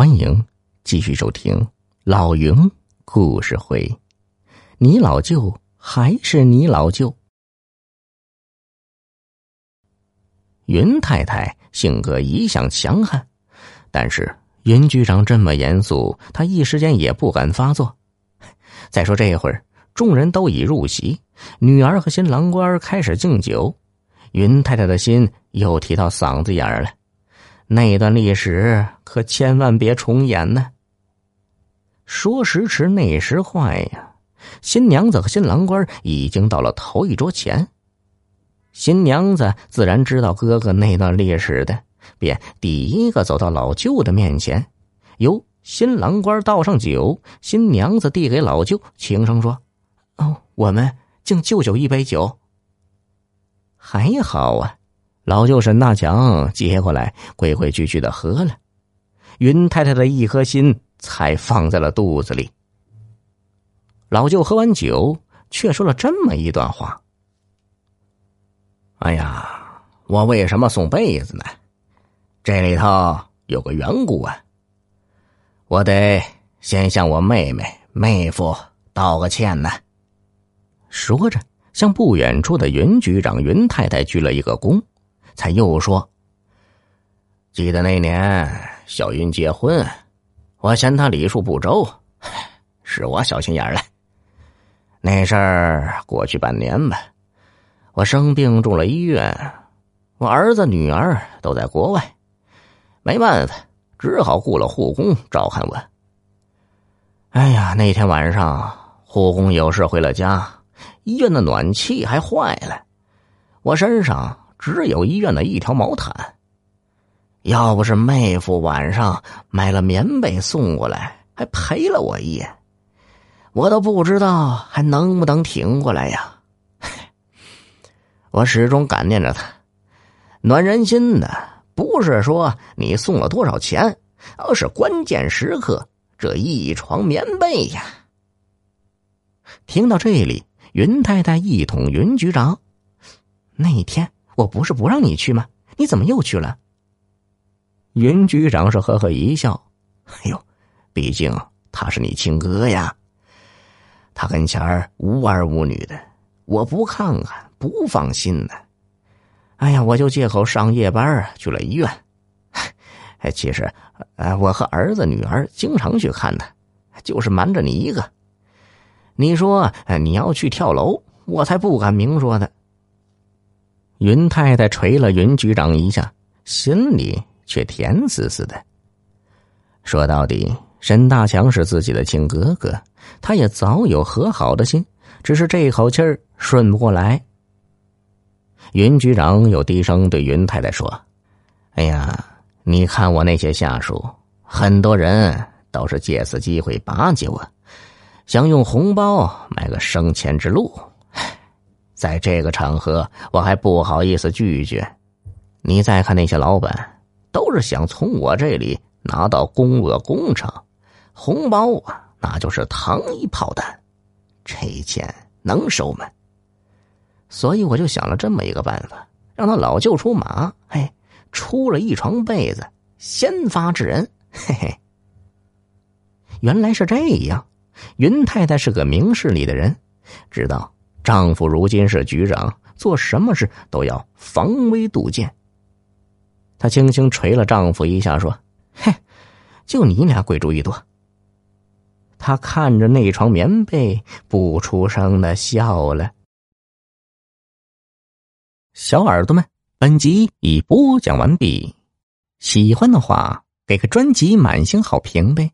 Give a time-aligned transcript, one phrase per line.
[0.00, 0.42] 欢迎
[0.82, 1.54] 继续收听
[2.04, 2.54] 老云
[3.04, 3.86] 故事会。
[4.78, 7.14] 你老舅还是你老舅。
[10.64, 13.28] 云太太性格一向强悍，
[13.90, 17.94] 但是云局长这么严肃，他一时间也不敢发作。
[18.88, 19.62] 再说这一会儿，
[19.92, 21.20] 众人都已入席，
[21.58, 23.76] 女儿和新郎官开始敬酒，
[24.32, 26.90] 云太太的心又提到嗓子眼儿了。
[27.72, 30.72] 那段历史可千万别重演呢。
[32.04, 34.16] 说时迟，那时快呀！
[34.60, 37.68] 新娘子和新郎官已经到了头一桌前。
[38.72, 41.84] 新娘子自然知道哥哥那段历史的，
[42.18, 44.66] 便第一个走到老舅的面前，
[45.18, 49.62] 由新郎官倒上酒，新娘子递给老舅，轻声说
[50.18, 52.40] ：“哦，我们敬舅舅一杯酒。”
[53.78, 54.79] 还好啊。
[55.24, 58.56] 老舅沈大强接过来，规规矩矩的喝了。
[59.38, 62.50] 云太太的一颗心才放在了肚子里。
[64.08, 65.16] 老舅喝完酒，
[65.50, 67.00] 却说了这么一段话
[68.98, 71.44] ：“哎呀，我为什么送被子呢？
[72.42, 74.36] 这里头有个缘故啊。
[75.68, 76.20] 我得
[76.60, 78.56] 先向我妹妹、妹夫
[78.92, 79.70] 道个歉呢。”
[80.90, 81.38] 说着，
[81.72, 84.82] 向不远处的云局长、云太太鞠了一个躬。
[85.40, 86.06] 才又说
[87.50, 88.46] ：“记得那年
[88.84, 89.82] 小云结婚，
[90.58, 91.88] 我嫌他礼数不周，
[92.82, 93.80] 是我小心眼了。
[95.00, 96.98] 那事儿过去半年吧，
[97.94, 99.34] 我生病住了医院，
[100.18, 102.14] 我儿子女儿都在国外，
[103.02, 103.54] 没办法，
[103.98, 105.82] 只好雇了护工照看我。
[107.30, 108.70] 哎呀，那天晚上
[109.06, 110.46] 护工有事回了家，
[111.04, 112.82] 医院的暖气还坏了，
[113.62, 116.14] 我身上。”只有医院的一条毛毯。
[117.42, 122.54] 要不是妹夫晚上买了棉被送过来，还陪了我一夜，
[123.52, 126.36] 我都不知道还能不能挺过来呀。
[128.30, 129.42] 我始终感念着他，
[130.42, 131.28] 暖人心的
[131.74, 133.96] 不是说你送了多少钱，
[134.36, 135.88] 而是关键时刻
[136.18, 137.82] 这一床棉被呀。
[139.66, 140.44] 听到这里，
[140.74, 142.60] 云太太一统云局长，
[143.56, 144.12] 那天。
[144.40, 145.46] 我不是不让你去吗？
[145.76, 146.56] 你怎么又去了？
[147.92, 149.60] 云局长是呵呵一笑
[150.08, 150.44] ：“哎呦，
[150.94, 151.30] 毕竟
[151.70, 152.94] 他是你亲哥呀，
[154.14, 156.00] 他跟前儿无儿无女的，
[156.46, 158.54] 我不看看不放心呢。
[159.56, 161.86] 哎呀，我就借口上夜班去了医院。
[163.18, 163.70] 哎，其实，
[164.16, 166.46] 呃，我和儿子女儿经常去看他，
[167.02, 168.10] 就是瞒着你一个。
[169.16, 172.48] 你说你要去跳楼，我才不敢明说呢。”
[174.00, 176.10] 云太太捶了云局长一下，
[176.46, 178.54] 心里却甜丝丝的。
[179.84, 180.50] 说到底，
[180.80, 182.74] 沈大强是自己的亲哥哥，
[183.20, 184.82] 他也早有和好的心，
[185.22, 187.22] 只是这口气儿顺不过来。
[188.72, 190.90] 云局长又低声对云太太说
[191.76, 192.24] ：“哎呀，
[192.62, 194.02] 你看我那些下属，
[194.42, 195.38] 很多人
[195.70, 197.46] 都是借此机会巴结我，
[198.24, 200.72] 想用红包买个升迁之路。”
[202.00, 204.90] 在这个场合，我还不好意思拒绝。
[205.60, 206.98] 你再看那些老板，
[207.30, 210.50] 都是想从我这里拿到公额工程，
[211.12, 213.78] 红包啊，那就是糖衣炮弹，
[214.46, 216.08] 这钱能收吗？
[217.28, 220.90] 所以我就想了这么一个办法，让他老舅出马，嘿，
[221.32, 224.74] 出了一床被子，先发制人，嘿嘿。
[226.40, 227.44] 原来是这样，
[227.98, 229.76] 云太太是个明事理的人，
[230.30, 230.72] 知道。
[231.10, 235.34] 丈夫如今是局长，做什么事都要防微杜渐。
[236.56, 238.38] 她轻轻捶了丈夫一下，说
[238.72, 238.94] ：“嘿，
[239.66, 240.72] 就你俩鬼主意多。”
[242.16, 246.12] 她看着那床棉被，不出声的笑了。
[248.72, 249.44] 小耳朵们，
[249.78, 251.74] 本集已播讲完毕，
[252.38, 255.50] 喜欢的话给个专辑满星好评呗。